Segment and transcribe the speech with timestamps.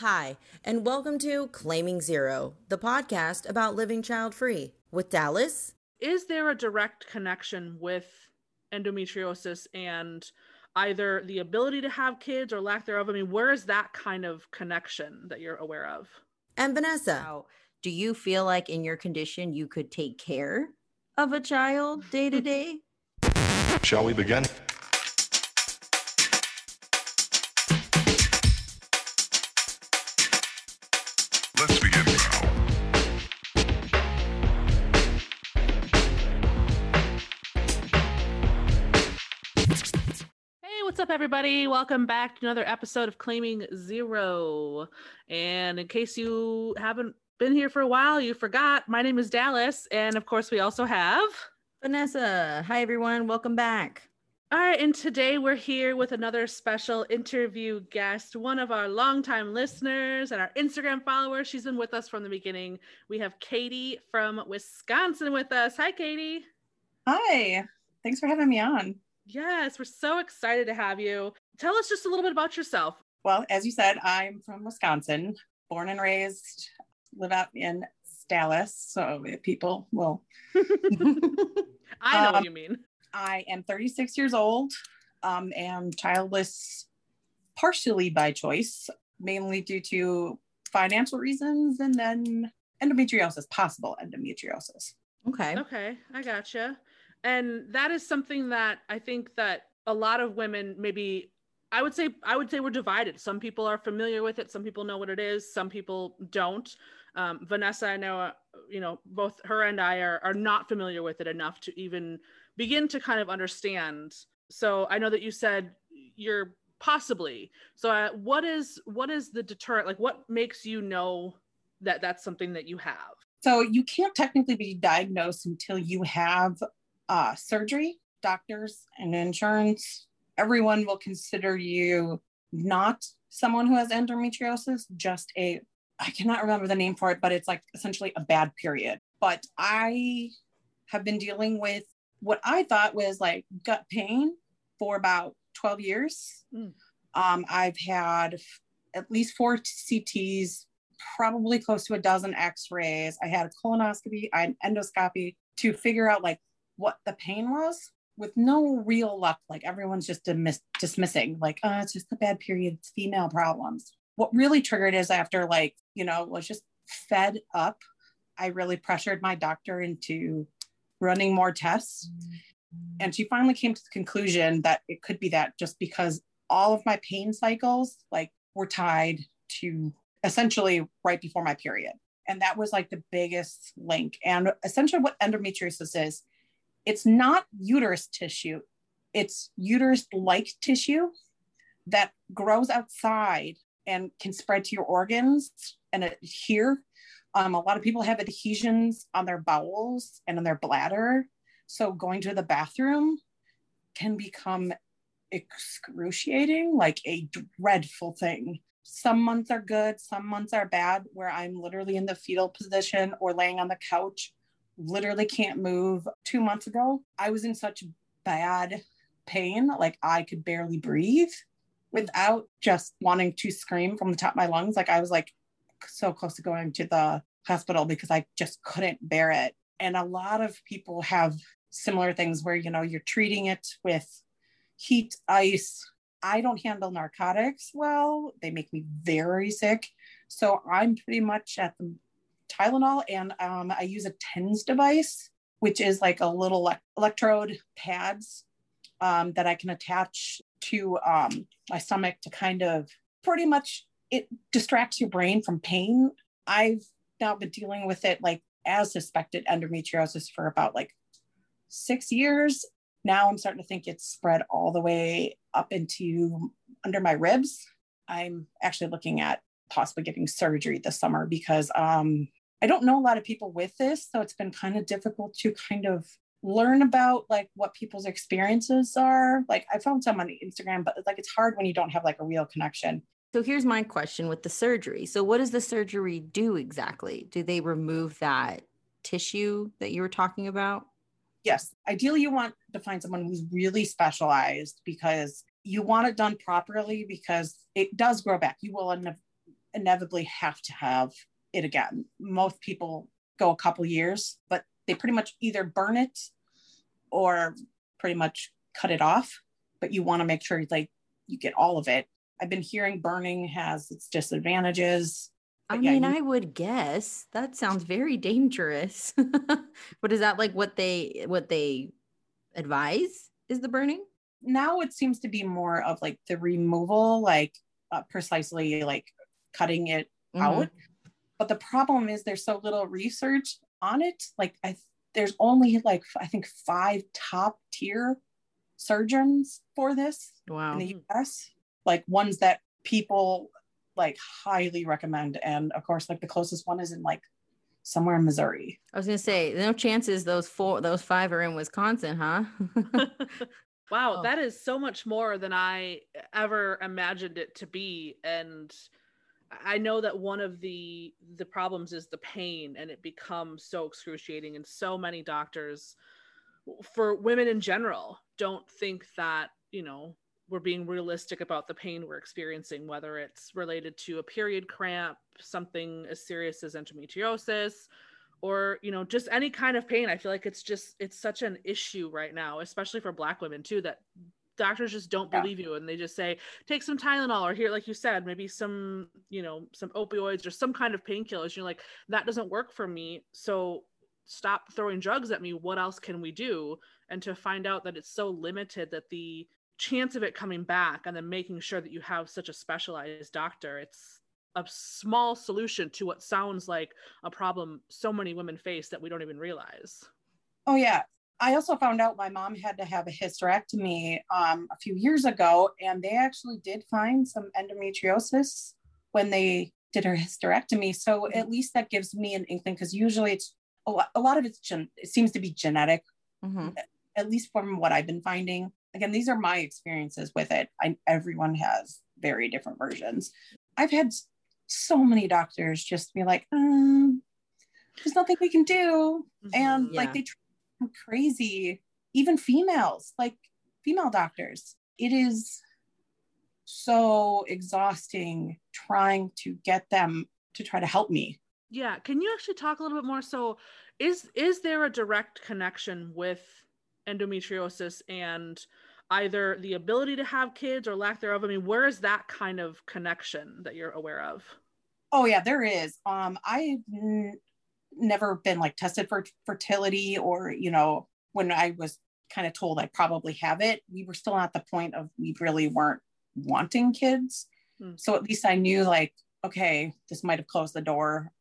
[0.00, 5.74] Hi, and welcome to Claiming Zero, the podcast about living child free with Dallas.
[6.00, 8.06] Is there a direct connection with
[8.72, 10.24] endometriosis and
[10.74, 13.10] either the ability to have kids or lack thereof?
[13.10, 16.08] I mean, where is that kind of connection that you're aware of?
[16.56, 17.22] And Vanessa.
[17.22, 17.44] Now,
[17.82, 20.70] do you feel like in your condition you could take care
[21.18, 22.44] of a child day to hmm.
[22.44, 22.78] day?
[23.82, 24.46] Shall we begin?
[41.20, 41.66] Everybody?
[41.66, 44.88] Welcome back to another episode of Claiming Zero.
[45.28, 49.28] And in case you haven't been here for a while, you forgot, my name is
[49.30, 49.86] Dallas.
[49.90, 51.28] And of course, we also have.
[51.82, 54.09] Vanessa, hi everyone, welcome back.
[54.52, 59.54] All right, and today we're here with another special interview guest, one of our longtime
[59.54, 61.46] listeners and our Instagram followers.
[61.46, 62.80] She's been with us from the beginning.
[63.08, 65.76] We have Katie from Wisconsin with us.
[65.76, 66.40] Hi, Katie.
[67.06, 67.64] Hi,
[68.02, 68.96] thanks for having me on.
[69.24, 71.32] Yes, we're so excited to have you.
[71.58, 72.96] Tell us just a little bit about yourself.
[73.24, 75.36] Well, as you said, I'm from Wisconsin,
[75.68, 76.70] born and raised,
[77.16, 77.84] live out in
[78.28, 80.22] Dallas, so people will.
[82.02, 82.78] I know Um, what you mean.
[83.12, 84.72] I am 36 years old,
[85.22, 86.86] um, am childless
[87.56, 90.38] partially by choice, mainly due to
[90.72, 92.50] financial reasons, and then
[92.82, 94.94] endometriosis, possible endometriosis.
[95.28, 95.56] Okay.
[95.58, 96.78] Okay, I gotcha.
[97.24, 101.32] And that is something that I think that a lot of women maybe
[101.72, 103.20] I would say I would say we're divided.
[103.20, 106.68] Some people are familiar with it, some people know what it is, some people don't.
[107.16, 108.32] Um, Vanessa, I know, uh,
[108.68, 112.18] you know, both her and I are are not familiar with it enough to even
[112.60, 114.12] begin to kind of understand.
[114.50, 115.70] So I know that you said
[116.14, 117.50] you're possibly.
[117.74, 119.86] So uh, what is what is the deterrent?
[119.86, 121.36] Like, what makes you know
[121.80, 123.14] that that's something that you have?
[123.42, 126.62] So you can't technically be diagnosed until you have
[127.08, 127.96] uh, surgery.
[128.22, 130.06] Doctors and insurance,
[130.36, 132.20] everyone will consider you
[132.52, 135.62] not someone who has endometriosis, just a,
[135.98, 139.00] I cannot remember the name for it, but it's like essentially a bad period.
[139.18, 140.28] But I
[140.88, 141.84] have been dealing with
[142.20, 144.34] what I thought was like gut pain
[144.78, 146.44] for about 12 years.
[146.54, 146.72] Mm.
[147.14, 148.60] Um, I've had f-
[148.94, 150.64] at least four CTs,
[151.16, 155.72] probably close to a dozen x-rays i had a colonoscopy i had an endoscopy to
[155.72, 156.38] figure out like
[156.76, 161.80] what the pain was with no real luck like everyone's just dismiss- dismissing like oh
[161.80, 166.04] it's just a bad period it's female problems what really triggered is after like you
[166.04, 166.62] know was just
[167.08, 167.78] fed up
[168.38, 170.46] i really pressured my doctor into
[171.00, 172.10] running more tests
[173.00, 176.74] and she finally came to the conclusion that it could be that just because all
[176.74, 179.20] of my pain cycles like were tied
[179.60, 181.92] to essentially right before my period.
[182.28, 184.18] And that was like the biggest link.
[184.24, 186.22] And essentially, what endometriosis is,
[186.86, 188.60] it's not uterus tissue,
[189.14, 191.08] it's uterus like tissue
[191.86, 193.56] that grows outside
[193.86, 195.50] and can spread to your organs
[195.92, 196.82] and adhere.
[197.34, 201.26] Um, a lot of people have adhesions on their bowels and on their bladder.
[201.66, 203.18] So going to the bathroom
[203.94, 204.72] can become
[205.30, 208.60] excruciating, like a dreadful thing
[208.92, 213.14] some months are good, some months are bad, where I'm literally in the fetal position
[213.20, 214.32] or laying on the couch,
[214.76, 216.08] literally can't move.
[216.24, 217.84] Two months ago, I was in such
[218.24, 218.82] bad
[219.26, 221.30] pain, like I could barely breathe
[221.92, 224.74] without just wanting to scream from the top of my lungs.
[224.74, 225.32] Like I was like
[225.88, 229.54] so close to going to the hospital because I just couldn't bear it.
[229.78, 231.34] And a lot of people have
[231.70, 234.22] similar things where, you know, you're treating it with
[234.76, 235.84] heat, ice,
[236.22, 238.34] I don't handle narcotics well.
[238.42, 239.88] They make me very sick.
[240.28, 241.94] So I'm pretty much at the
[242.48, 245.30] Tylenol and um, I use a TENS device,
[245.60, 248.44] which is like a little elec- electrode pads
[249.00, 252.90] um, that I can attach to um, my stomach to kind of
[253.22, 256.10] pretty much it distracts your brain from pain.
[256.46, 256.84] I've
[257.20, 260.94] now been dealing with it like as suspected endometriosis for about like
[261.68, 262.64] six years
[263.04, 266.52] now I'm starting to think it's spread all the way up into
[266.84, 267.66] under my ribs.
[268.08, 269.40] I'm actually looking at
[269.70, 272.28] possibly getting surgery this summer because um,
[272.60, 274.08] I don't know a lot of people with this.
[274.10, 276.06] So it's been kind of difficult to kind of
[276.42, 279.44] learn about like what people's experiences are.
[279.48, 282.20] Like I found some on Instagram, but like it's hard when you don't have like
[282.20, 283.02] a real connection.
[283.32, 285.06] So here's my question with the surgery.
[285.06, 287.28] So what does the surgery do exactly?
[287.30, 288.62] Do they remove that
[289.04, 290.86] tissue that you were talking about?
[291.44, 296.36] yes, ideally you want to find someone who's really specialized because you want it done
[296.36, 298.58] properly because it does grow back.
[298.60, 298.98] You will up
[299.74, 301.10] inevitably have to have
[301.52, 302.04] it again.
[302.18, 306.18] Most people go a couple years, but they pretty much either burn it
[307.10, 307.54] or
[307.98, 309.40] pretty much cut it off.
[309.80, 310.90] But you want to make sure like
[311.26, 312.06] you get all of it.
[312.40, 315.30] I've been hearing burning has its disadvantages.
[315.68, 319.12] I yeah, mean, you- I would guess that sounds very dangerous.
[320.00, 321.92] but is that like what they what they
[322.54, 324.04] advise is the burning?
[324.42, 327.54] now it seems to be more of like the removal, like
[327.92, 329.06] uh, precisely like
[329.52, 330.40] cutting it Mhm.
[330.42, 330.68] out.
[331.38, 334.24] But the problem is there's so little research on it.
[334.38, 334.76] Like I,
[335.14, 338.16] there's only like I think five top tier
[338.78, 340.72] surgeons for this Wow.
[340.72, 341.50] in the U.S.
[341.90, 343.50] Like ones that people
[343.96, 347.20] like highly recommend, and of course, like the closest one is in like
[347.82, 348.78] somewhere in Missouri.
[348.94, 352.44] I was gonna say, no chances those four, those five are in Wisconsin, huh?
[353.90, 354.22] wow, Oh.
[354.22, 356.02] that is so much more than I
[356.32, 358.18] ever imagined it to be.
[358.22, 358.72] And
[359.64, 363.84] I know that one of the the problems is the pain, and it becomes so
[363.84, 364.54] excruciating.
[364.54, 365.96] And so many doctors,
[366.94, 370.14] for women in general, don't think that you know
[370.50, 375.16] we're being realistic about the pain we're experiencing, whether it's related to a period cramp,
[375.40, 377.88] something as serious as endometriosis,
[378.42, 380.08] or you know just any kind of pain.
[380.08, 383.62] I feel like it's just it's such an issue right now especially for black women
[383.62, 384.00] too that
[384.56, 385.40] doctors just don't Yeah.
[385.40, 386.36] believe you and they just say
[386.66, 390.50] take some tylenol or here like you said maybe some you know some opioids or
[390.50, 391.80] some kind of painkillers you're like
[392.10, 393.84] that doesn't work for me so
[394.30, 395.52] stop throwing drugs at me.
[395.52, 396.76] What else can we do?
[397.08, 399.48] And to find out that it's so limited that the
[399.80, 403.32] chance of it coming back and then making sure that you have such a specialized
[403.32, 404.20] doctor it's
[404.56, 406.90] a small solution to what sounds like
[407.24, 410.04] a problem so many women face that we don't even realize.
[410.66, 411.02] Oh yeah.
[411.38, 415.24] I also found out my mom had to have a hysterectomy um, a few years
[415.24, 418.74] ago, and they actually did find some endometriosis
[419.12, 420.94] when they did her hysterectomy.
[420.94, 423.54] So at least that gives me an inkling because usually it's
[423.86, 426.02] a lot, a lot of it's gen- it seems to be genetic,
[426.44, 426.74] Mhm.
[427.16, 428.72] at least from what I've been finding.
[428.94, 430.68] Again, these are my experiences with it.
[430.80, 433.32] I, everyone has very different versions.
[433.76, 434.10] I've had
[434.66, 437.22] so many doctors just be like, um,
[438.04, 439.94] "There's nothing we can do," and Mhm.
[439.96, 440.14] like Yeah.
[440.14, 441.82] they treat crazy
[442.14, 443.36] even females like
[443.84, 445.60] female doctors it is
[446.64, 451.40] so exhausting trying to get them to try to help me
[451.70, 453.22] yeah, can you actually talk a little bit more?
[453.22, 453.58] So,
[453.98, 456.42] is is there a direct connection with
[457.08, 458.64] endometriosis and
[459.10, 461.44] either the ability to have kids or lack thereof?
[461.44, 464.42] I mean, where is that kind of connection that you're aware of?
[465.12, 467.32] oh yeah there is um i've n-
[467.96, 471.98] never been like tested for fertility or you know when i was
[472.32, 475.34] kind of told i probably have it we were still at the point of we
[475.40, 476.00] really weren't
[476.36, 477.48] wanting kids
[477.82, 477.94] Hmm.
[477.96, 479.12] so at least i knew like
[479.44, 481.32] okay this might have closed the door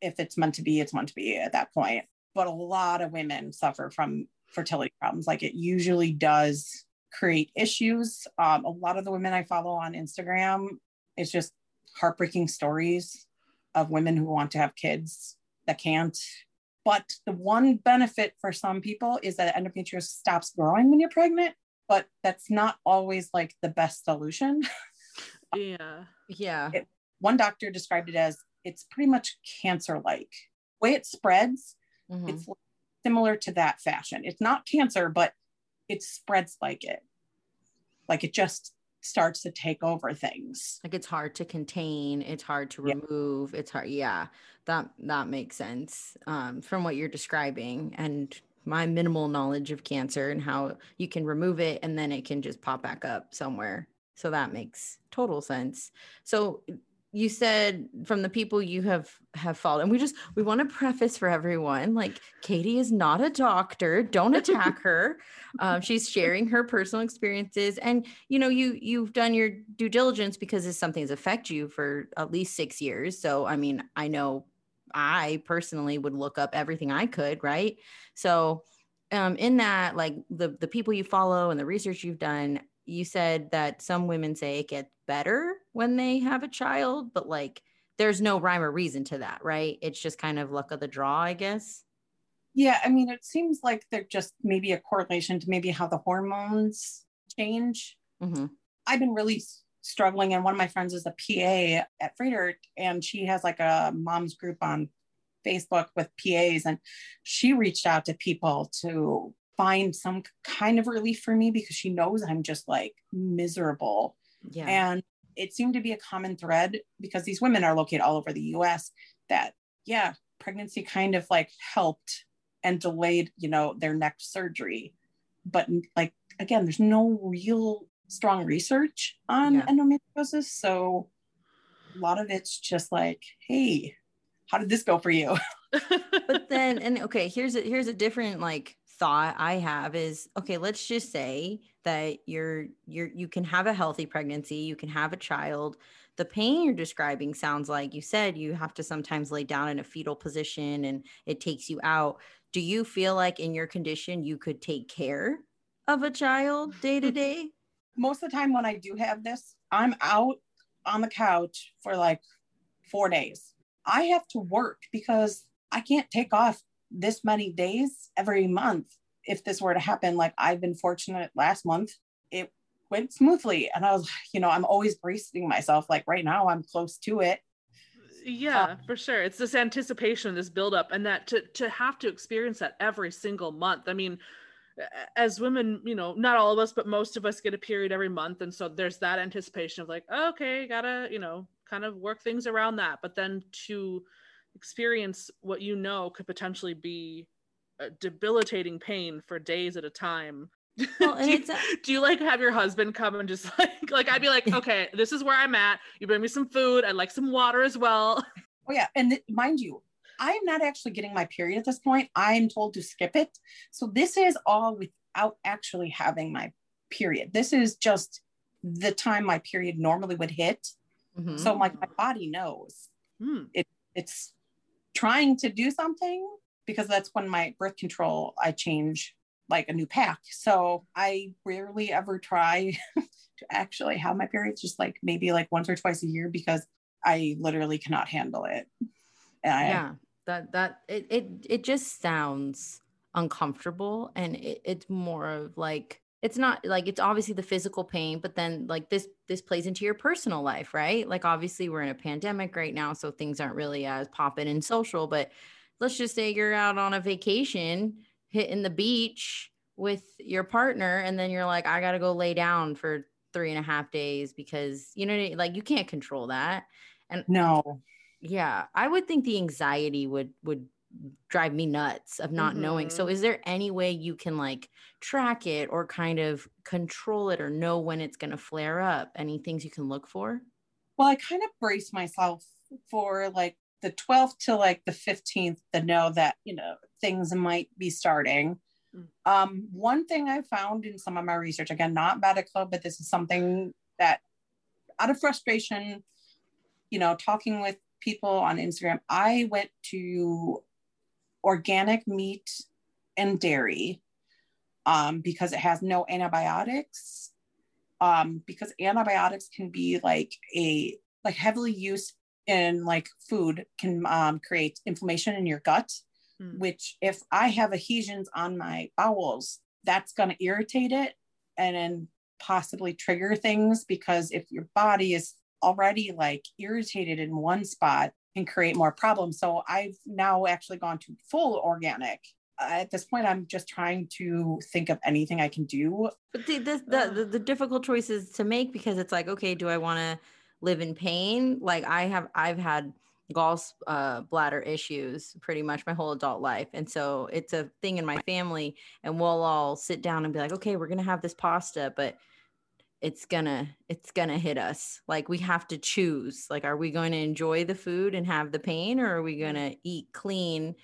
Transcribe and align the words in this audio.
if 0.00 0.18
it's 0.18 0.36
meant 0.36 0.54
to 0.56 0.62
be 0.62 0.80
it's 0.80 0.92
meant 0.92 1.06
to 1.10 1.14
be 1.14 1.36
at 1.36 1.52
that 1.52 1.72
point 1.72 2.04
but 2.34 2.48
a 2.48 2.50
lot 2.50 3.02
of 3.02 3.12
women 3.12 3.52
suffer 3.52 3.88
from 3.88 4.26
fertility 4.52 4.92
problems 5.00 5.26
like 5.26 5.42
it 5.42 5.54
usually 5.54 6.12
does 6.12 6.84
create 7.12 7.50
issues 7.56 8.26
um, 8.38 8.64
a 8.64 8.70
lot 8.70 8.96
of 8.98 9.04
the 9.04 9.10
women 9.10 9.32
i 9.32 9.42
follow 9.42 9.72
on 9.72 9.92
instagram 9.94 10.68
it's 11.16 11.30
just 11.30 11.52
heartbreaking 11.96 12.48
stories 12.48 13.26
of 13.74 13.90
women 13.90 14.16
who 14.16 14.24
want 14.24 14.50
to 14.50 14.58
have 14.58 14.74
kids 14.74 15.36
that 15.66 15.78
can't 15.78 16.18
but 16.84 17.04
the 17.26 17.32
one 17.32 17.76
benefit 17.76 18.34
for 18.40 18.50
some 18.52 18.80
people 18.80 19.18
is 19.22 19.36
that 19.36 19.54
endometriosis 19.54 20.02
stops 20.18 20.52
growing 20.56 20.90
when 20.90 21.00
you're 21.00 21.10
pregnant 21.10 21.54
but 21.88 22.06
that's 22.22 22.50
not 22.50 22.76
always 22.84 23.28
like 23.34 23.54
the 23.62 23.68
best 23.68 24.04
solution 24.04 24.62
Yeah. 25.54 26.04
Yeah. 26.28 26.70
It- 26.72 26.88
one 27.20 27.36
doctor 27.36 27.70
described 27.70 28.08
it 28.08 28.14
as 28.16 28.38
it's 28.64 28.84
pretty 28.90 29.08
much 29.10 29.36
cancer 29.60 30.00
like 30.04 30.30
way 30.80 30.94
it 30.94 31.04
spreads 31.06 31.76
Mhm. 32.10 32.28
it's 32.30 32.48
similar 33.04 33.36
to 33.36 33.52
that 33.52 33.80
fashion. 33.80 34.22
It's 34.24 34.40
not 34.40 34.66
cancer 34.66 35.08
but 35.08 35.32
it 35.88 36.02
spreads 36.02 36.56
like 36.62 36.84
it 36.84 37.00
like 38.08 38.24
it 38.24 38.32
just 38.32 38.74
starts 39.00 39.42
to 39.42 39.50
take 39.50 39.82
over 39.82 40.12
things. 40.14 40.80
Like 40.84 40.94
it's 40.94 41.06
hard 41.06 41.34
to 41.36 41.44
contain 41.44 42.22
it's 42.22 42.42
hard 42.42 42.70
to 42.72 42.82
Yeah. 42.86 42.94
remove 42.94 43.54
it's 43.54 43.70
hard 43.70 43.88
yeah 43.88 44.28
that 44.66 44.90
that 45.00 45.28
makes 45.28 45.56
sense 45.56 46.16
um, 46.26 46.62
from 46.62 46.84
what 46.84 46.94
you're 46.94 47.08
describing 47.08 47.94
and 47.98 48.40
my 48.64 48.86
minimal 48.86 49.26
knowledge 49.26 49.72
of 49.72 49.82
cancer 49.82 50.30
and 50.30 50.40
how 50.40 50.76
you 50.96 51.08
can 51.08 51.24
remove 51.24 51.58
it 51.58 51.80
and 51.82 51.98
then 51.98 52.12
it 52.12 52.24
can 52.24 52.42
just 52.42 52.60
pop 52.62 52.80
back 52.82 53.04
up 53.04 53.34
somewhere. 53.34 53.88
So 54.14 54.30
that 54.30 54.52
makes 54.52 54.98
total 55.10 55.40
sense. 55.40 55.90
So 56.22 56.62
you 57.14 57.28
said 57.28 57.88
from 58.06 58.22
the 58.22 58.28
people 58.28 58.62
you 58.62 58.80
have 58.82 59.10
have 59.34 59.58
followed 59.58 59.82
and 59.82 59.90
we 59.90 59.98
just 59.98 60.14
we 60.34 60.42
want 60.42 60.60
to 60.60 60.74
preface 60.74 61.18
for 61.18 61.28
everyone 61.28 61.94
like 61.94 62.18
katie 62.40 62.78
is 62.78 62.90
not 62.90 63.20
a 63.20 63.30
doctor. 63.30 64.02
Don't 64.02 64.34
attack 64.34 64.80
her. 64.82 65.18
Um, 65.58 65.82
she's 65.82 66.08
sharing 66.08 66.48
her 66.48 66.64
personal 66.64 67.04
experiences 67.04 67.78
and 67.78 68.06
you 68.28 68.38
know 68.38 68.48
you 68.48 68.78
you've 68.80 69.12
done 69.12 69.34
your 69.34 69.50
due 69.76 69.90
diligence 69.90 70.36
because 70.36 70.66
it's 70.66 70.78
something's 70.78 71.10
that's 71.10 71.20
affect 71.20 71.50
you 71.50 71.68
for 71.68 72.08
at 72.16 72.32
least 72.32 72.56
six 72.56 72.80
years. 72.80 73.20
So 73.20 73.44
i 73.46 73.56
mean 73.56 73.84
i 73.94 74.08
know 74.08 74.46
i 74.94 75.42
personally 75.44 75.98
would 75.98 76.14
look 76.14 76.38
up 76.38 76.50
everything 76.54 76.90
i 76.90 77.06
could 77.06 77.44
right? 77.44 77.76
So 78.14 78.62
um, 79.12 79.36
in 79.36 79.58
that 79.58 79.94
like 79.94 80.16
the 80.30 80.56
the 80.58 80.66
people 80.66 80.94
you 80.94 81.04
follow 81.04 81.50
and 81.50 81.60
the 81.60 81.66
research 81.66 82.02
you've 82.02 82.18
done 82.18 82.60
you 82.86 83.04
said 83.04 83.50
that 83.52 83.82
some 83.82 84.06
women 84.06 84.34
say 84.34 84.58
it 84.58 84.68
gets 84.68 84.90
better 85.06 85.54
when 85.72 85.96
they 85.96 86.18
have 86.18 86.42
a 86.42 86.48
child 86.48 87.12
but 87.12 87.28
like 87.28 87.62
there's 87.98 88.20
no 88.20 88.40
rhyme 88.40 88.62
or 88.62 88.70
reason 88.70 89.04
to 89.04 89.18
that 89.18 89.44
right? 89.44 89.78
It's 89.82 90.00
just 90.00 90.18
kind 90.18 90.38
of 90.38 90.50
luck 90.50 90.70
of 90.70 90.80
the 90.80 90.88
draw 90.88 91.20
i 91.20 91.32
guess. 91.34 91.84
Yeah 92.54 92.78
i 92.84 92.88
mean 92.88 93.08
it 93.08 93.24
seems 93.24 93.60
like 93.62 93.84
they're 93.90 94.06
just 94.10 94.34
maybe 94.42 94.72
a 94.72 94.80
correlation 94.80 95.40
to 95.40 95.50
maybe 95.50 95.70
how 95.70 95.86
the 95.86 95.98
hormones 95.98 97.04
change. 97.36 97.96
Hmm 98.20 98.46
I've 98.86 98.98
been 98.98 99.14
really 99.14 99.42
struggling, 99.82 100.34
and 100.34 100.44
one 100.44 100.54
of 100.54 100.58
my 100.58 100.68
friends 100.68 100.94
is 100.94 101.06
a 101.06 101.10
PA 101.10 101.84
at 102.00 102.16
Froedtert, 102.20 102.54
and 102.76 103.02
she 103.02 103.26
has 103.26 103.44
like 103.44 103.60
a 103.60 103.92
mom's 103.94 104.34
group 104.34 104.58
on 104.62 104.88
Facebook 105.46 105.86
with 105.96 106.08
PAs, 106.24 106.66
and 106.66 106.78
she 107.22 107.52
reached 107.52 107.86
out 107.86 108.04
to 108.06 108.14
people 108.14 108.70
to 108.80 109.34
find 109.56 109.94
some 109.94 110.22
kind 110.44 110.78
of 110.78 110.86
relief 110.86 111.20
for 111.20 111.34
me 111.36 111.50
because 111.50 111.76
she 111.76 111.90
knows 111.90 112.22
I'm 112.22 112.42
just 112.42 112.68
like 112.68 112.94
miserable. 113.12 114.16
yeah 114.50 114.66
And 114.66 115.02
it 115.36 115.54
seemed 115.54 115.74
to 115.74 115.80
be 115.80 115.92
a 115.92 115.96
common 115.98 116.36
thread 116.36 116.80
because 117.00 117.24
these 117.24 117.40
women 117.40 117.64
are 117.64 117.74
located 117.74 118.02
all 118.02 118.16
over 118.16 118.32
the 118.32 118.54
US 118.56 118.90
that, 119.28 119.54
yeah, 119.86 120.14
pregnancy 120.38 120.82
kind 120.82 121.14
of 121.14 121.26
like 121.30 121.50
helped 121.74 122.24
and 122.62 122.80
delayed, 122.80 123.32
you 123.36 123.48
know, 123.48 123.74
their 123.78 123.94
next 123.94 124.32
surgery. 124.32 124.94
But 125.44 125.68
like, 125.96 126.12
again, 126.38 126.64
there's 126.64 126.80
no 126.80 127.18
real 127.22 127.86
strong 128.08 128.44
research 128.44 129.18
on 129.28 129.54
Yeah. 129.54 129.66
endometriosis. 129.66 130.44
So 130.44 131.10
a 131.94 131.98
lot 131.98 132.20
of 132.20 132.30
it's 132.30 132.58
just 132.58 132.92
like, 132.92 133.22
hey, 133.48 133.96
how 134.50 134.58
did 134.58 134.68
this 134.68 134.82
go 134.82 134.98
for 134.98 135.10
you? 135.10 135.36
but 136.26 136.48
then 136.48 136.78
and 136.78 137.00
okay 137.00 137.28
here's 137.28 137.54
a 137.56 137.62
here's 137.62 137.86
a 137.86 137.92
different 137.94 138.40
like 138.40 138.76
thought 139.02 139.34
i 139.38 139.54
have 139.54 139.96
is 139.96 140.28
okay 140.38 140.58
let's 140.58 140.86
just 140.86 141.10
say 141.10 141.60
that 141.84 142.18
you're 142.26 142.66
you're 142.86 143.08
you 143.08 143.28
can 143.28 143.44
have 143.44 143.66
a 143.66 143.72
healthy 143.72 144.06
pregnancy 144.06 144.56
you 144.56 144.76
can 144.76 144.88
have 144.88 145.12
a 145.12 145.16
child. 145.16 145.76
The 146.16 146.24
pain 146.24 146.64
you're 146.64 146.74
describing 146.74 147.34
sounds 147.34 147.68
like 147.68 147.94
you 147.94 148.02
said 148.02 148.36
you 148.36 148.54
have 148.54 148.74
to 148.74 148.82
sometimes 148.82 149.32
lay 149.32 149.44
down 149.44 149.68
in 149.68 149.78
a 149.78 149.84
fetal 149.84 150.14
position 150.14 150.84
and 150.84 151.04
it 151.26 151.40
takes 151.40 151.70
you 151.70 151.80
out. 151.82 152.18
Do 152.52 152.60
you 152.60 152.84
feel 152.84 153.14
like 153.14 153.40
in 153.40 153.54
your 153.54 153.66
condition 153.66 154.24
you 154.24 154.36
could 154.36 154.60
take 154.60 154.88
care 154.88 155.38
of 155.88 156.02
a 156.02 156.10
child 156.10 156.78
day 156.80 157.00
to 157.00 157.08
mm-hmm. 157.08 157.14
day? 157.14 157.48
Most 157.96 158.22
of 158.22 158.30
the 158.30 158.36
time 158.36 158.52
when 158.52 158.66
I 158.66 158.76
do 158.76 158.94
have 158.96 159.24
this, 159.24 159.56
I'm 159.70 159.94
out 160.00 160.36
on 160.84 161.00
the 161.00 161.08
couch 161.08 161.72
for 161.82 161.96
like 161.96 162.20
four 162.90 163.08
days. 163.08 163.54
I 163.86 164.02
have 164.04 164.26
to 164.28 164.38
work 164.38 164.82
because 164.92 165.44
I 165.72 165.80
can't 165.80 166.10
take 166.10 166.34
off 166.34 166.62
this 166.94 167.24
many 167.24 167.52
days 167.52 168.10
every 168.16 168.46
month. 168.46 168.86
If 169.24 169.44
this 169.44 169.60
were 169.60 169.74
to 169.74 169.80
happen, 169.80 170.16
like 170.16 170.34
I've 170.36 170.60
been 170.60 170.74
fortunate 170.74 171.30
last 171.34 171.64
month, 171.64 171.92
it 172.30 172.50
went 172.90 173.12
smoothly. 173.12 173.70
And 173.74 173.84
I 173.84 173.92
was, 173.92 174.08
you 174.32 174.40
know, 174.40 174.50
I'm 174.50 174.64
always 174.64 174.96
bracing 174.96 175.48
myself. 175.48 175.86
Like 175.88 176.04
right 176.06 176.24
now, 176.24 176.48
I'm 176.48 176.62
close 176.62 176.98
to 176.98 177.20
it. 177.20 177.40
yeah 178.24 178.64
um, 178.64 178.78
for 178.86 178.96
sure 178.96 179.20
it's 179.22 179.38
this 179.38 179.56
anticipation 179.56 180.32
this 180.34 180.48
buildup 180.48 180.92
and 180.92 181.04
that 181.04 181.26
to 181.26 181.42
to 181.54 181.68
have 181.68 181.98
to 181.98 182.08
experience 182.08 182.60
that 182.60 182.76
every 182.78 183.10
single 183.10 183.50
month 183.50 183.88
i 183.88 183.92
mean 183.92 184.16
as 185.16 185.40
women 185.40 185.80
you 185.84 185.94
know 185.94 186.14
not 186.14 186.36
all 186.36 186.52
of 186.52 186.58
us 186.58 186.72
but 186.72 186.86
most 186.86 187.16
of 187.16 187.26
us 187.26 187.40
get 187.40 187.54
a 187.54 187.58
period 187.58 187.92
every 187.92 188.08
month 188.08 188.40
and 188.40 188.54
so 188.54 188.68
there's 188.68 188.98
that 188.98 189.18
anticipation 189.18 189.82
of 189.82 189.88
like 189.88 190.04
okay 190.12 190.66
gotta 190.68 191.08
you 191.10 191.18
know 191.18 191.46
kind 191.68 191.84
of 191.84 191.96
work 191.96 192.22
things 192.22 192.46
around 192.46 192.76
that 192.76 192.98
but 193.02 193.14
then 193.14 193.42
to 193.66 194.02
experience 194.54 195.30
what 195.40 195.60
you 195.60 195.76
know 195.76 196.10
could 196.10 196.26
potentially 196.26 196.74
be 196.74 197.26
a 197.80 197.90
debilitating 197.90 198.78
pain 198.78 199.22
for 199.26 199.38
days 199.38 199.76
at 199.76 199.84
a 199.84 199.90
time 199.90 200.48
Well, 201.00 201.14
and 201.14 201.24
do, 201.24 201.30
you, 201.30 201.36
it's 201.38 201.48
a- 201.50 201.76
do 201.82 201.92
you 201.92 202.00
like 202.00 202.20
have 202.20 202.40
your 202.40 202.52
husband 202.52 202.94
come 202.94 203.14
and 203.16 203.28
just 203.28 203.46
like 203.58 203.90
like 203.90 204.08
I'd 204.10 204.22
be 204.22 204.28
like, 204.28 204.46
okay, 204.52 204.88
this 204.94 205.12
is 205.12 205.22
where 205.24 205.36
I'm 205.36 205.54
at. 205.54 205.80
You 206.00 206.06
bring 206.06 206.20
me 206.22 206.28
some 206.28 206.48
food. 206.48 206.84
I'd 206.84 206.94
like 206.94 207.10
some 207.10 207.30
water 207.32 207.62
as 207.62 207.76
well. 207.76 208.24
Oh 208.68 208.72
yeah, 208.72 208.86
and 208.94 209.10
th- 209.10 209.24
mind 209.28 209.58
you, 209.60 209.82
I'm 210.20 210.44
not 210.44 210.62
actually 210.62 210.92
getting 210.92 211.12
my 211.14 211.24
period 211.26 211.58
at 211.58 211.64
this 211.64 211.80
point. 211.80 212.08
I'm 212.14 212.48
told 212.48 212.74
to 212.74 212.82
skip 212.82 213.16
it. 213.16 213.36
So 213.72 213.90
this 213.92 214.16
is 214.16 214.38
all 214.46 214.76
without 214.76 215.36
actually 215.44 215.90
having 215.90 216.32
my 216.32 216.52
period. 216.90 217.32
This 217.32 217.52
is 217.52 217.74
just 217.76 218.20
the 218.62 218.92
time 218.92 219.24
my 219.26 219.40
period 219.40 219.78
normally 219.78 220.14
would 220.14 220.30
hit. 220.30 220.68
Mhm. 221.18 221.38
So 221.40 221.54
like 221.54 221.78
my 221.80 221.88
body 221.98 222.28
knows 222.30 222.88
Hmm. 223.20 223.44
it's 223.94 224.32
trying 224.94 225.36
to 225.38 225.48
do 225.48 225.70
something 225.70 226.26
because 226.66 226.86
that's 226.86 227.10
when 227.12 227.28
my 227.28 227.54
birth 227.58 227.76
control 227.76 228.34
I 228.42 228.52
change 228.52 229.14
like 229.48 229.68
a 229.68 229.72
new 229.72 229.86
pack. 229.86 230.18
So 230.30 230.86
I 230.96 231.34
rarely 231.44 231.92
ever 231.92 232.18
try 232.18 232.78
to 232.96 233.46
actually 233.50 233.98
have 233.98 234.16
my 234.16 234.26
periods, 234.26 234.60
just 234.60 234.78
like 234.78 234.96
maybe 235.02 235.32
like 235.32 235.48
once 235.50 235.68
or 235.68 235.76
twice 235.76 236.02
a 236.02 236.06
year 236.06 236.28
because 236.28 236.64
I 237.04 237.36
literally 237.40 237.78
cannot 237.78 238.08
handle 238.08 238.44
it. 238.44 238.66
Yeah 239.44 239.92
that 240.26 240.52
that 240.52 240.80
it 240.88 241.06
it, 241.10 241.46
it 241.48 241.64
just 241.64 242.00
sounds 242.00 242.80
uncomfortable 243.14 244.10
and 244.16 244.36
it, 244.36 244.60
it's 244.64 244.88
more 244.88 245.28
of 245.28 245.56
like 245.58 246.00
it's 246.22 246.38
not 246.38 246.64
like 246.64 246.86
it's 246.86 247.00
obviously 247.00 247.34
the 247.34 247.42
physical 247.42 247.84
pain 247.84 248.20
but 248.20 248.34
then 248.34 248.66
like 248.68 248.88
this 248.88 249.08
this 249.28 249.42
plays 249.42 249.66
into 249.66 249.84
your 249.84 249.94
personal 249.94 250.42
life 250.42 250.72
right? 250.72 251.08
Like 251.08 251.24
obviously 251.24 251.68
we're 251.68 251.82
in 251.82 251.88
a 251.88 251.94
pandemic 251.94 252.56
right 252.56 252.74
now 252.74 252.92
so 252.92 253.10
things 253.10 253.40
aren't 253.40 253.56
really 253.56 253.84
as 253.86 254.08
popping 254.08 254.48
and 254.48 254.64
social 254.64 255.06
but 255.06 255.30
let's 255.80 255.98
just 255.98 256.14
say 256.14 256.30
you're 256.30 256.54
out 256.54 256.78
on 256.78 256.94
a 256.94 257.00
vacation 257.00 258.04
hitting 258.28 258.62
the 258.62 258.70
beach 258.70 259.50
with 259.76 260.04
your 260.18 260.44
partner 260.44 260.98
and 260.98 261.18
then 261.18 261.30
you're 261.30 261.44
like 261.44 261.66
i 261.66 261.80
gotta 261.80 261.98
go 261.98 262.12
lay 262.12 262.34
down 262.34 262.74
for 262.74 263.06
three 263.32 263.50
and 263.50 263.58
a 263.58 263.62
half 263.62 263.90
days 263.90 264.32
because 264.32 264.92
you 264.94 265.06
know 265.06 265.30
like 265.34 265.56
you 265.56 265.62
can't 265.62 265.88
control 265.88 266.28
that 266.28 266.64
And 267.10 267.24
no, 267.26 267.80
yeah 268.20 268.66
i 268.74 268.86
would 268.86 269.08
think 269.08 269.24
the 269.24 269.38
anxiety 269.38 270.06
would 270.06 270.30
would 270.44 270.66
drive 271.28 271.54
me 271.54 271.66
nuts 271.66 272.20
of 272.20 272.32
not 272.32 272.56
knowing 272.56 272.90
so 272.90 273.08
is 273.08 273.20
there 273.20 273.40
any 273.46 273.70
way 273.70 273.90
you 273.90 274.14
can 274.14 274.36
like 274.36 274.68
track 275.00 275.46
it 275.46 275.68
or 275.70 275.86
kind 275.86 276.18
of 276.18 276.46
control 276.64 277.30
it 277.30 277.40
or 277.40 277.48
know 277.48 277.80
when 277.80 278.00
it's 278.00 278.16
going 278.16 278.30
to 278.30 278.36
flare 278.36 278.80
up 278.80 279.10
any 279.16 279.38
things 279.38 279.64
you 279.64 279.70
can 279.70 279.88
look 279.88 280.06
for 280.06 280.42
well, 281.02 281.08
I 281.08 281.16
kind 281.16 281.42
of 281.42 281.50
brace 281.60 281.92
myself 281.92 282.44
for 282.90 283.30
like 283.30 283.56
the 283.82 283.92
12th 283.92 284.38
to 284.44 284.56
like 284.56 284.82
the 284.86 284.92
15th 284.92 285.58
to 285.72 285.82
know 285.82 286.12
that, 286.14 286.36
you 286.44 286.54
know, 286.54 286.76
things 287.00 287.34
might 287.34 287.68
be 287.78 287.90
starting. 287.90 288.58
Mm. 288.96 289.06
Um, 289.24 289.68
one 289.72 290.06
thing 290.06 290.28
I 290.28 290.42
found 290.42 290.84
in 290.84 290.98
some 290.98 291.16
of 291.16 291.24
my 291.24 291.34
research, 291.34 291.70
again, 291.70 291.94
not 291.94 292.20
medical, 292.20 292.66
but 292.66 292.82
this 292.82 293.00
is 293.00 293.08
something 293.08 293.72
that 293.98 294.20
out 295.00 295.10
of 295.10 295.18
frustration, 295.18 296.04
you 296.90 296.98
know, 296.98 297.16
talking 297.16 297.60
with 297.60 297.76
people 298.00 298.30
on 298.30 298.58
Instagram, 298.58 299.00
I 299.08 299.48
went 299.50 299.70
to 299.90 300.62
organic 301.44 302.06
meat 302.06 302.50
and 303.16 303.40
dairy 303.40 304.00
um, 304.86 305.20
because 305.20 305.52
it 305.52 305.58
has 305.58 305.82
no 305.82 306.04
antibiotics 306.08 307.32
um, 308.00 308.42
because 308.46 308.72
antibiotics 308.80 309.48
can 309.54 309.70
be 309.70 310.00
like 310.02 310.32
a 310.56 310.96
like 311.24 311.36
heavily 311.36 311.72
used 311.72 312.14
in 312.46 312.84
like 312.84 313.08
food 313.28 313.64
can 313.78 314.04
um, 314.06 314.40
create 314.40 314.80
inflammation 314.86 315.34
in 315.34 315.46
your 315.46 315.60
gut 315.60 315.92
Hmm. 316.40 316.58
which 316.58 316.96
if 317.00 317.22
i 317.30 317.48
have 317.48 317.72
adhesions 317.72 318.28
on 318.34 318.56
my 318.56 318.88
bowels 318.96 319.60
that's 319.84 320.12
going 320.12 320.30
to 320.30 320.44
irritate 320.44 320.92
it 320.92 321.14
and 321.58 321.76
then 321.76 322.08
possibly 322.40 322.94
trigger 322.94 323.36
things 323.36 323.84
because 323.84 324.32
if 324.32 324.50
your 324.50 324.68
body 324.74 325.14
is 325.14 325.34
already 325.62 326.12
like 326.16 326.44
irritated 326.58 327.18
in 327.18 327.36
one 327.36 327.64
spot 327.64 328.12
can 328.34 328.46
create 328.46 328.76
more 328.76 328.92
problems. 328.92 329.38
So 329.38 329.62
i've 329.68 329.96
now 330.06 330.46
actually 330.46 330.78
gone 330.78 330.98
to 330.98 331.16
full 331.30 331.60
organic. 331.64 332.20
Uh, 332.60 332.68
at 332.70 332.90
this 332.90 333.04
point 333.04 333.26
i'm 333.26 333.46
just 333.46 333.66
trying 333.66 334.06
to 334.18 334.60
think 334.72 334.90
of 334.90 334.98
anything 335.04 335.40
i 335.40 335.48
can 335.48 335.64
do. 335.64 336.10
But 336.32 336.46
the, 336.46 336.58
the, 336.58 336.82
the, 336.86 337.12
the, 337.14 337.24
the 337.24 337.38
difficult 337.38 337.84
choices 337.84 338.30
to 338.32 338.44
make 338.44 338.72
because 338.72 338.98
it's 338.98 339.12
like 339.12 339.28
okay 339.28 339.54
do 339.54 339.68
i 339.68 339.78
want 339.78 339.98
to 339.98 340.18
live 340.60 340.80
in 340.80 340.94
pain? 340.94 341.58
Like 341.60 341.84
i 341.84 342.02
have 342.04 342.28
i've 342.34 342.58
had 342.58 342.92
gall 343.32 343.60
uh, 343.86 344.20
bladder 344.22 344.60
issues 344.60 345.34
pretty 345.40 345.62
much 345.62 345.86
my 345.86 345.94
whole 345.94 346.12
adult 346.12 346.42
life. 346.42 346.68
And 346.74 346.88
so 346.88 347.28
it's 347.32 347.52
a 347.52 347.70
thing 347.80 347.98
in 347.98 348.04
my 348.04 348.18
family 348.26 348.76
and 349.02 349.18
we'll 349.18 349.42
all 349.42 349.74
sit 349.74 350.02
down 350.02 350.24
and 350.24 350.34
be 350.34 350.40
like 350.40 350.52
okay 350.52 350.76
we're 350.76 350.88
gonna 350.88 351.02
have 351.02 351.22
this 351.22 351.34
pasta 351.34 351.92
but 351.96 352.18
it's 353.02 353.26
gonna 353.26 353.68
it's 353.88 354.10
gonna 354.12 354.38
hit 354.38 354.58
us. 354.58 355.00
Like 355.08 355.28
we 355.28 355.38
have 355.38 355.66
to 355.68 355.78
choose 355.78 356.46
like 356.48 356.64
are 356.64 356.76
we 356.76 356.90
going 356.90 357.12
to 357.12 357.18
enjoy 357.18 357.64
the 357.64 357.74
food 357.74 358.14
and 358.14 358.26
have 358.26 358.52
the 358.52 358.58
pain 358.58 359.00
or 359.00 359.16
are 359.16 359.22
we 359.22 359.38
gonna 359.38 359.74
eat 359.82 360.08
clean 360.12 360.76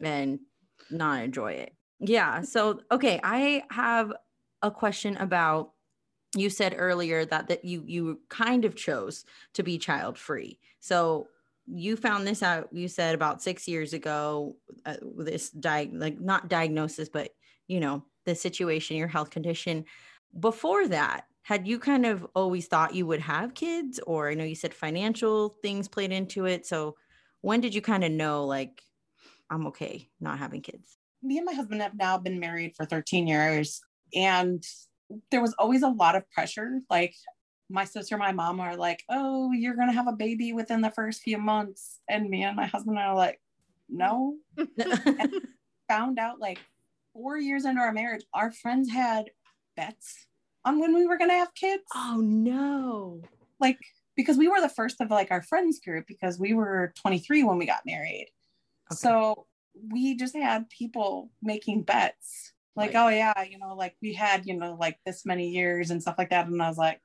and 0.00 0.38
not 0.90 1.22
enjoy 1.22 1.52
it? 1.52 1.74
Yeah 2.00 2.42
so 2.42 2.80
okay 2.90 3.20
i 3.22 3.62
have 3.70 4.12
a 4.62 4.70
question 4.70 5.16
about 5.16 5.70
you 6.36 6.50
said 6.50 6.74
earlier 6.76 7.24
that 7.24 7.48
that 7.48 7.64
you 7.64 7.82
you 7.86 8.20
kind 8.28 8.64
of 8.64 8.74
chose 8.74 9.24
to 9.54 9.62
be 9.62 9.78
child 9.78 10.18
free 10.18 10.58
so 10.80 11.28
you 11.66 11.96
found 11.96 12.26
this 12.26 12.42
out 12.42 12.68
you 12.72 12.88
said 12.88 13.14
about 13.14 13.42
six 13.42 13.66
years 13.66 13.94
ago 13.94 14.56
uh, 14.84 14.96
this 15.16 15.50
di- 15.50 15.90
like 15.94 16.20
not 16.20 16.48
diagnosis 16.48 17.08
but 17.08 17.30
you 17.68 17.80
know 17.80 18.02
the 18.24 18.34
situation 18.34 18.96
your 18.96 19.08
health 19.08 19.30
condition. 19.30 19.84
Before 20.38 20.88
that 20.88 21.26
had 21.44 21.68
you 21.68 21.78
kind 21.78 22.04
of 22.04 22.26
always 22.34 22.66
thought 22.66 22.94
you 22.94 23.06
would 23.06 23.20
have 23.20 23.54
kids? 23.54 24.00
Or 24.06 24.28
i 24.28 24.34
know 24.34 24.44
you 24.44 24.56
said 24.56 24.74
financial 24.74 25.50
things 25.62 25.88
played 25.88 26.12
into 26.12 26.46
it. 26.46 26.66
So 26.66 26.96
when 27.40 27.60
did 27.60 27.74
you 27.74 27.80
kind 27.82 28.02
of 28.02 28.10
know 28.10 28.44
like 28.44 28.82
i'm 29.50 29.66
okay 29.66 30.08
not 30.18 30.38
having 30.38 30.62
kids 30.62 30.96
me 31.24 31.38
and 31.38 31.46
my 31.46 31.52
husband 31.52 31.80
have 31.82 31.94
now 31.94 32.18
been 32.18 32.38
married 32.38 32.74
for 32.76 32.84
13 32.84 33.26
years 33.26 33.80
and 34.14 34.64
there 35.30 35.40
was 35.40 35.54
always 35.58 35.82
a 35.82 35.88
lot 35.88 36.16
of 36.16 36.30
pressure. 36.30 36.80
Like 36.88 37.14
my 37.70 37.84
sister 37.84 38.14
and 38.14 38.22
my 38.22 38.32
mom 38.32 38.60
are 38.60 38.76
like 38.76 39.02
oh 39.08 39.52
you're 39.52 39.76
gonna 39.76 39.92
have 39.92 40.08
a 40.08 40.12
baby 40.12 40.52
within 40.52 40.80
the 40.80 40.90
first 40.90 41.22
few 41.22 41.38
months. 41.38 42.00
And 42.08 42.28
me 42.28 42.42
and 42.42 42.56
my 42.56 42.66
husband 42.66 42.98
are 42.98 43.14
like 43.14 43.40
no. 43.88 44.36
Found 45.88 46.18
out 46.18 46.40
like 46.40 46.58
four 47.12 47.38
years 47.38 47.64
into 47.64 47.80
our 47.80 47.92
marriage 47.92 48.24
our 48.32 48.50
friends 48.50 48.90
had 48.90 49.30
bets 49.76 50.26
on 50.64 50.80
when 50.80 50.94
we 50.94 51.06
were 51.06 51.18
gonna 51.18 51.34
have 51.34 51.54
kids 51.54 51.82
oh 51.94 52.20
no 52.22 53.20
like 53.60 53.78
because 54.16 54.36
we 54.36 54.48
were 54.48 54.60
the 54.60 54.68
first 54.68 55.00
of 55.00 55.10
like 55.10 55.30
our 55.30 55.42
friends 55.42 55.80
group 55.80 56.06
because 56.06 56.38
we 56.38 56.54
were 56.54 56.92
23 57.00 57.42
when 57.42 57.58
we 57.58 57.66
got 57.66 57.80
married. 57.84 58.28
Okay. 58.92 58.96
So 58.96 59.46
we 59.90 60.14
just 60.16 60.36
had 60.36 60.70
people 60.70 61.30
making 61.42 61.82
bets 61.82 62.52
like, 62.76 62.94
Right. 62.94 63.04
oh 63.04 63.08
yeah, 63.08 63.42
you 63.42 63.58
know, 63.58 63.74
like 63.74 63.96
we 64.02 64.14
had, 64.14 64.46
you 64.46 64.56
know, 64.56 64.76
like 64.78 64.98
this 65.06 65.24
many 65.24 65.48
years 65.48 65.90
and 65.90 66.02
stuff 66.02 66.16
like 66.18 66.30
that. 66.30 66.46
And 66.46 66.60
I 66.62 66.68
was 66.68 66.78
like, 66.78 66.96
I 66.96 67.00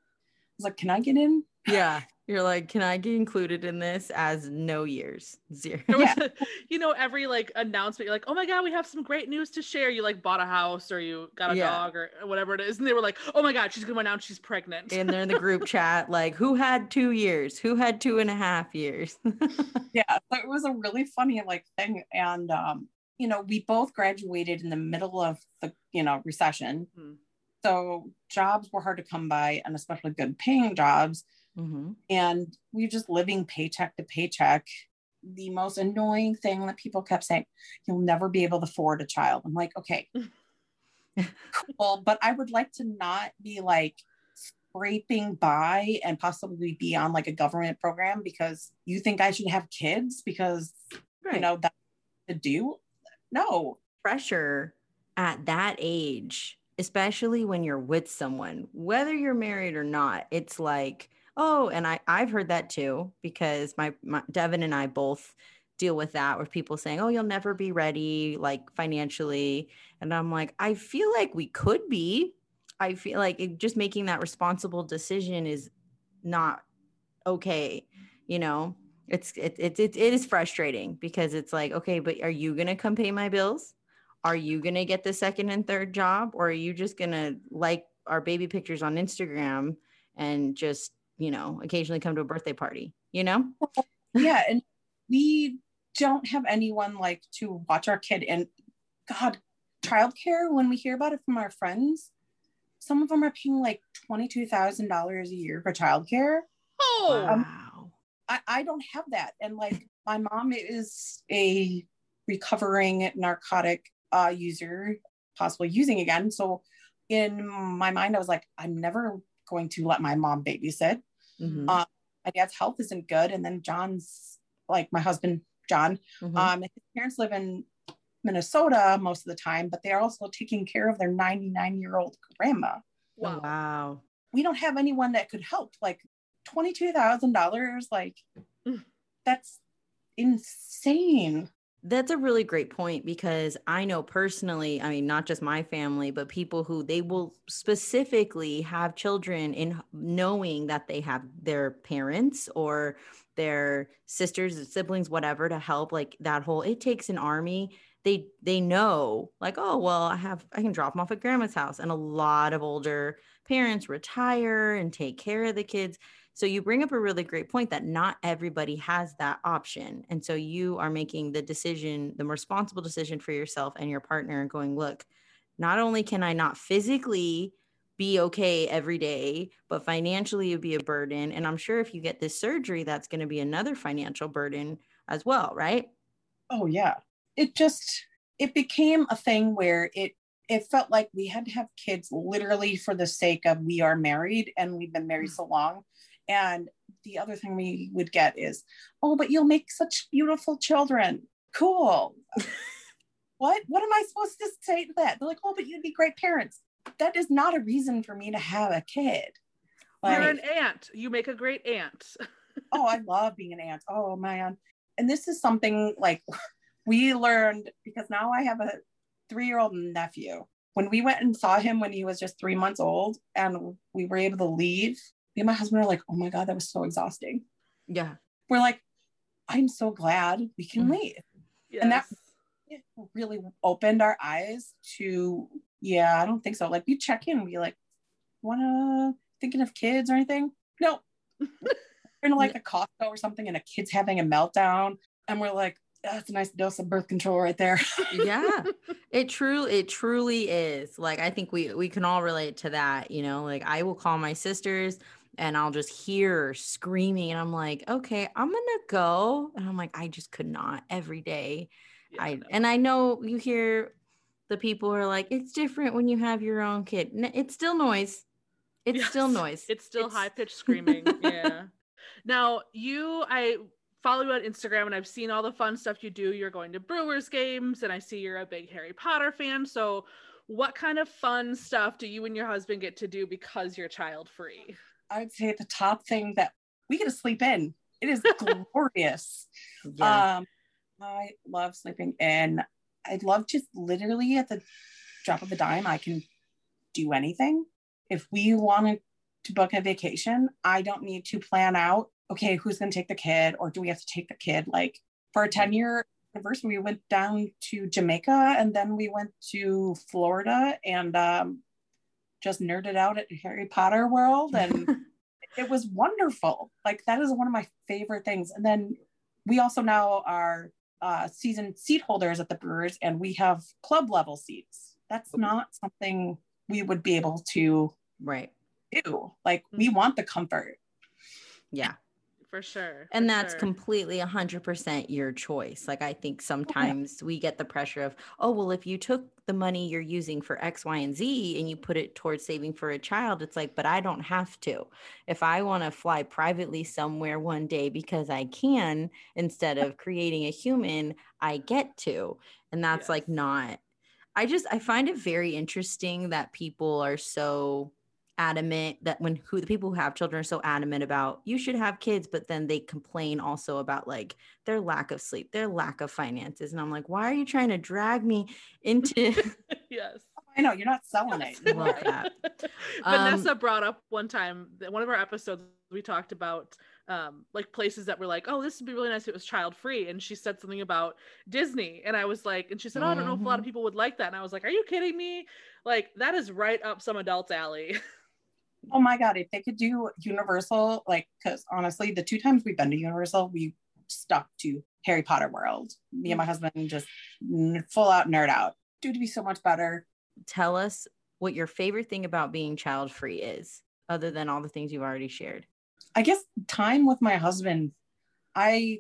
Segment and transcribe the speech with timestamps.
[0.58, 1.44] was like, can I get in?
[1.68, 2.02] Yeah.
[2.30, 5.38] You're like, can I get included in this as no years?
[5.52, 5.82] Zero.
[5.90, 6.14] Yeah.
[6.70, 9.50] you know, every like announcement, you're like, oh my God, we have some great news
[9.50, 9.90] to share.
[9.90, 11.72] You like bought a house or you got a Yeah.
[11.72, 12.78] dog or whatever it is.
[12.78, 14.94] And they were like, oh my God, she's going to announce she's pregnant.
[14.94, 17.58] And they're in the group chat, like, who had two years?
[17.58, 19.18] Who had two and a half years?
[19.92, 20.04] Yeah.
[20.32, 22.04] So it was a really funny like thing.
[22.14, 26.86] And um, you know, we both graduated in the middle of the, you know, recession.
[26.96, 27.14] Hmm.
[27.66, 31.24] So jobs were hard to come by and especially good paying jobs.
[31.60, 31.96] Mhm.
[32.10, 34.66] and we were just living paycheck to paycheck.
[35.24, 37.46] The most annoying thing that people kept saying,
[37.88, 39.42] you'll never be able to afford a child.
[39.46, 40.10] I'm like, okay,
[41.78, 43.96] cool, but I would like to not be like
[44.36, 49.50] scraping by and possibly be on like a government program because you think I should
[49.50, 50.74] have kids because
[51.34, 51.76] you know that's
[52.30, 52.78] to do.
[53.32, 54.76] No, pressure
[55.18, 61.10] at that age, especially when you're with someone, whether you're married or not, it's like,
[61.38, 65.36] oh, and I I've heard that too because my, my Devin and I both
[65.78, 69.70] deal with that with people saying, "Oh, you'll never be ready like financially."
[70.02, 72.34] And I'm like, I feel like we could be.
[72.80, 75.70] I feel like it, just making that responsible decision is
[76.24, 76.62] not
[77.26, 77.86] okay,
[78.28, 78.76] you know?
[79.08, 82.76] It's it, it, it, it is frustrating because it's like, okay, but are you to
[82.76, 83.74] come pay my bills?
[84.24, 87.86] Are you to get the second and third job or are you just to like
[88.06, 89.78] our baby pictures on Instagram
[90.16, 93.46] and just, you know, occasionally come to a birthday party, you know?
[94.14, 94.62] yeah, and
[95.10, 95.60] we
[95.98, 98.24] don't have anyone like to watch our kid.
[98.24, 98.48] And
[99.20, 99.38] God,
[99.86, 102.10] childcare, when we hear about it from our friends,
[102.80, 106.40] some of them are paying like $22,000 a year for childcare.
[106.82, 107.92] oh, Um, wow.
[108.30, 109.34] I, I don't have that.
[109.42, 111.86] And like my mom is a
[112.28, 114.96] recovering narcotic uh, user,
[115.38, 116.32] possibly using again.
[116.32, 116.62] So
[117.10, 121.02] in my mind, I was like, I'm never going to let my mom babysit.
[121.40, 121.86] Mhm, uh,
[122.26, 123.32] My dad's health isn't good.
[123.32, 126.38] And then John's like my husband, John, mhm.
[126.38, 127.64] um, his parents live in
[128.24, 132.18] Minnesota most of the time, but they're also taking care of their 99 year old
[132.38, 132.80] grandma.
[133.18, 133.40] Wow.
[133.42, 134.02] wow.
[134.34, 135.76] We don't have anyone that could help.
[135.82, 136.02] Like
[136.46, 138.18] $22,000, like
[138.68, 138.84] Mm.
[139.26, 139.60] that's
[140.18, 141.50] insane.
[141.82, 146.12] That's a really great point because I know personally, I mean, not just my family,
[146.12, 152.50] but people who they will specifically have children in knowing that they have their parents
[152.54, 152.98] or
[153.38, 155.94] their sisters, siblings, whatever to help.
[155.94, 157.78] Like that whole, it takes an army.
[158.04, 161.54] They they know, like, oh well, I have I can drop them off at grandma's
[161.54, 161.80] house.
[161.80, 165.98] And a lot of older parents retire and take care of the kids.
[166.40, 170.06] So you bring up a really great point that not everybody has that option.
[170.10, 174.40] And so you are making the decision, the responsible decision for yourself and your partner
[174.40, 175.04] and going, look,
[175.58, 177.52] not only can I not physically
[177.98, 181.34] be okay every day, but financially it'd be a burden.
[181.34, 184.80] And I'm sure if you get this surgery, that's going to be another financial burden
[185.10, 185.90] as well, right?
[186.50, 186.94] Oh yeah.
[187.36, 188.06] It just
[188.40, 190.14] it became a thing where it
[190.48, 193.98] it felt like we had to have kids literally for the sake of we are
[193.98, 195.36] married and we've been married mm.
[195.36, 195.84] so long.
[196.30, 196.70] And
[197.04, 198.64] the other thing we would get is,
[199.04, 201.24] oh, but you'll make such beautiful children.
[201.54, 202.16] Cool.
[203.40, 203.62] what?
[203.68, 205.18] What am I supposed to say to that?
[205.20, 206.62] They're like, oh, but you'd be great parents.
[207.00, 209.32] That is not a reason for me to have a kid.
[210.04, 210.90] You're an aunt.
[210.94, 212.06] You make a great aunt.
[212.72, 213.84] oh, I love being an aunt.
[213.90, 214.58] Oh man.
[214.98, 216.24] And this is something like
[216.86, 218.74] we learned because now I have a
[219.30, 220.46] three year old nephew.
[220.74, 224.06] When we went and saw him when he was just three months old and we
[224.06, 224.98] were able to leave,
[225.36, 227.44] me and my husband are like, oh my God, that was so exhausting.
[227.88, 228.16] Yeah.
[228.50, 228.82] We're like,
[229.48, 230.92] I'm so glad we can Mhm.
[230.92, 231.16] leave.
[231.82, 232.06] And that-
[233.16, 235.48] really opened our eyes to,
[235.82, 236.70] yeah, I don't think so.
[236.70, 237.76] Like we check in be like,
[238.44, 240.52] wanna thinking of kids or anything?
[240.80, 241.00] No.
[241.40, 241.48] we're
[242.24, 244.98] in like a Costco or something and a kid's having a meltdown.
[245.28, 247.80] And we're like, that's a nice dose of birth control right there.
[248.14, 248.64] yeah
[249.12, 253.12] it truly it truly is like i think we we can all relate to that
[253.12, 254.98] you know like i will call my sisters
[255.40, 259.98] and i'll just hear screaming and i'm like okay i'm gonna go and i'm like
[259.98, 261.70] i just could not every day
[262.12, 262.46] Yeah, i no.
[262.52, 263.94] and i know you hear
[264.50, 267.76] the people who are like it's different when you have your own kid it's still
[267.76, 268.24] noise
[268.86, 271.04] it's still noise It's still It's- high pitched screaming.
[271.22, 271.64] yeah.
[272.26, 273.58] Now you, I
[274.04, 276.34] follow you on Instagram, and I've seen all the fun stuff you do.
[276.34, 279.66] You're going to Brewers games, and I see you're a big Harry Potter fan.
[279.66, 280.06] So,
[280.48, 283.88] what kind of fun stuff do you and your husband get to do because you're
[283.88, 284.76] child free?
[285.10, 286.54] I would say the top thing that
[286.90, 287.74] we get to sleep in.
[288.02, 288.22] It is
[288.74, 289.48] glorious.
[289.84, 290.38] Yeah.
[290.38, 290.46] Um,
[291.02, 292.62] I love sleeping in.
[293.06, 294.62] I'd love just literally at the
[295.26, 296.24] drop of a dime, I can
[296.94, 297.66] do anything.
[298.10, 299.00] If we wanted
[299.46, 303.08] to book a vacation, I don't need to plan out, okay, who's going to take
[303.08, 304.66] the kid or do we have to take the kid?
[304.68, 305.00] Like
[305.34, 309.96] for a 10 year anniversary, we went down to Jamaica and then we went to
[310.12, 311.60] Florida and um,
[312.42, 314.56] just nerded out at Harry Potter World.
[314.56, 314.88] And
[315.58, 316.72] it was wonderful.
[316.86, 318.52] Like that is one of my favorite things.
[318.52, 318.96] And then
[319.46, 320.72] we also now are
[321.02, 324.96] uh, season seat holders at the Brewers, and we have club level seats.
[325.10, 328.52] That's not something we would be able to right.
[329.04, 329.32] do.
[329.46, 330.78] Like we want the comfort.
[331.72, 331.94] Yeah.
[332.50, 333.08] For sure.
[333.12, 333.60] and for that's sure.
[333.60, 338.72] completely 100% your choice like i think sometimes we get the pressure of oh well
[338.72, 341.98] if you took the money you're using for x y and z and you put
[341.98, 344.86] it towards saving for a child it's like but i don't have to
[345.28, 350.46] if i want to fly privately somewhere one day because i can instead of creating
[350.46, 352.38] a human i get to
[352.72, 353.80] and that's like not
[354.36, 357.92] i just i find it very interesting that people are so
[358.40, 361.76] adamant that when who the people who have children are so adamant about you should
[361.76, 366.02] have kids but then they complain also about like their lack of sleep their lack
[366.02, 368.48] of finances and i'm like why are you trying to drag me
[368.82, 369.34] into
[369.90, 370.22] yes.
[370.58, 371.58] I know you're not selling it.
[371.66, 372.34] Love that.
[373.06, 376.76] Vanessa Um, brought up one time that one of our episodes we talked about
[377.08, 379.46] um like places that were like oh this would be really nice if it was
[379.46, 381.16] child free and she said something about
[381.48, 383.58] disney and i was like and she said oh i don't know if a lot
[383.58, 383.66] of Mhm.
[383.66, 385.48] people would like that and i was like are you kidding me
[385.86, 387.98] like that is right up some adults alley
[388.92, 392.78] Oh my god, if they could do Universal, like, because honestly, the two times we've
[392.78, 393.76] been to Universal, we
[394.08, 395.94] stuck to Harry Potter World.
[396.12, 396.48] Me and my mm.
[396.48, 397.08] husband just
[397.92, 398.74] full out nerd out.
[399.02, 400.06] Dude, to be so much better.
[400.48, 401.08] tell us
[401.40, 405.04] what your favorite thing about being child free is other than all the things you've
[405.04, 405.66] already shared
[406.16, 407.92] I guess time with my husband,
[408.56, 409.00] I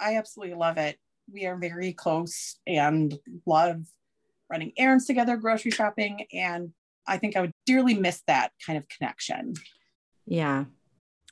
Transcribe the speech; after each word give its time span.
I 0.00 0.16
absolutely 0.16 0.56
love 0.56 0.78
it. 0.78 0.98
We 1.32 1.46
are 1.46 1.56
very 1.56 1.92
close 1.92 2.56
and 2.66 3.18
love 3.46 3.82
running 4.50 4.72
errands 4.78 5.06
together, 5.06 5.36
grocery 5.36 5.70
shopping, 5.70 6.26
and 6.32 6.72
I 7.06 7.18
think 7.18 7.36
I 7.36 7.42
would 7.42 7.52
dearly 7.68 7.92
miss 7.92 8.22
that 8.26 8.50
kind 8.66 8.78
of 8.78 8.88
connection. 8.88 9.52
Yeah. 10.26 10.64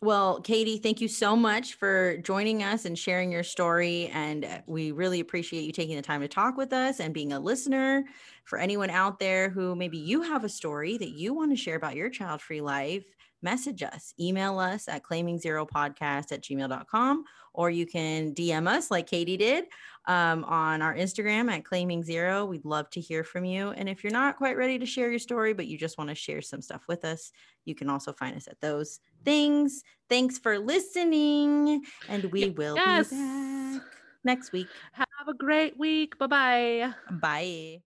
Well, 0.03 0.43
Katie, 0.43 0.77
thank 0.77 1.01
you 1.01 1.09
so 1.09 1.35
much 1.35 1.75
for 1.75 2.19
joining 2.19 2.63
us 2.63 2.85
and 2.85 2.99
sharing 2.99 3.33
your 3.33 3.43
story. 3.43 4.09
And 4.13 4.47
we 4.67 4.93
really 4.93 5.21
appreciate 5.21 5.65
you 5.65 5.73
taking 5.73 5.97
the 5.97 6.03
time 6.03 6.21
to 6.21 6.29
talk 6.29 6.59
with 6.59 6.75
us 6.75 7.01
and 7.01 7.15
being 7.15 7.33
a 7.33 7.41
listener. 7.41 8.05
For 8.47 8.59
anyone 8.59 8.91
out 8.91 9.19
there 9.19 9.51
who 9.51 9.75
maybe 9.77 9.99
you 9.99 10.23
have 10.23 10.45
a 10.45 10.49
story 10.49 10.97
that 10.99 11.11
you 11.11 11.35
want 11.35 11.51
to 11.51 11.57
share 11.57 11.77
about 11.77 11.97
your 11.97 12.09
child 12.09 12.41
free 12.41 12.61
life, 12.61 13.05
message 13.43 13.83
us, 13.83 14.15
email 14.19 14.59
us 14.59 14.89
at 14.89 15.03
claiming 15.03 15.39
zero 15.39 15.67
podcast 15.67 16.31
at 16.33 16.43
gmail.com, 16.43 17.25
or 17.55 17.71
you 17.71 17.87
can 17.87 18.33
DM 18.35 18.69
us 18.69 18.91
like 18.91 19.07
Katie 19.09 19.37
did 19.37 19.65
um, 20.07 20.45
on 20.45 20.81
our 20.81 20.95
Instagram 20.95 21.51
at 21.51 21.65
claiming 21.65 22.03
zero. 22.05 22.45
We'd 22.47 22.65
love 22.65 22.89
to 22.91 23.01
hear 23.01 23.25
from 23.25 23.45
you. 23.45 23.71
And 23.71 23.89
if 23.89 24.03
you're 24.05 24.13
not 24.13 24.37
quite 24.37 24.57
ready 24.57 24.79
to 24.79 24.87
share 24.87 25.11
your 25.11 25.19
story, 25.19 25.53
but 25.53 25.67
you 25.67 25.77
just 25.77 25.99
want 25.99 26.09
to 26.11 26.15
share 26.17 26.41
some 26.41 26.63
stuff 26.63 26.85
with 26.89 27.05
us, 27.05 27.33
you 27.65 27.75
can 27.75 27.91
also 27.91 28.13
find 28.13 28.37
us 28.37 28.47
at 28.49 28.61
those 28.61 29.01
things. 29.25 29.83
Thanks 30.09 30.39
for 30.39 30.59
listening, 30.59 31.83
and 32.09 32.25
we 32.27 32.51
will 32.51 32.77
Yes. 32.77 33.11
be 33.11 33.17
back 33.17 33.83
next 34.25 34.53
week. 34.53 34.69
have 34.93 35.07
a 35.29 35.35
great 35.35 35.77
week 35.79 36.17
bye 36.19 36.27
bye 36.29 36.95
Bye. 37.11 37.86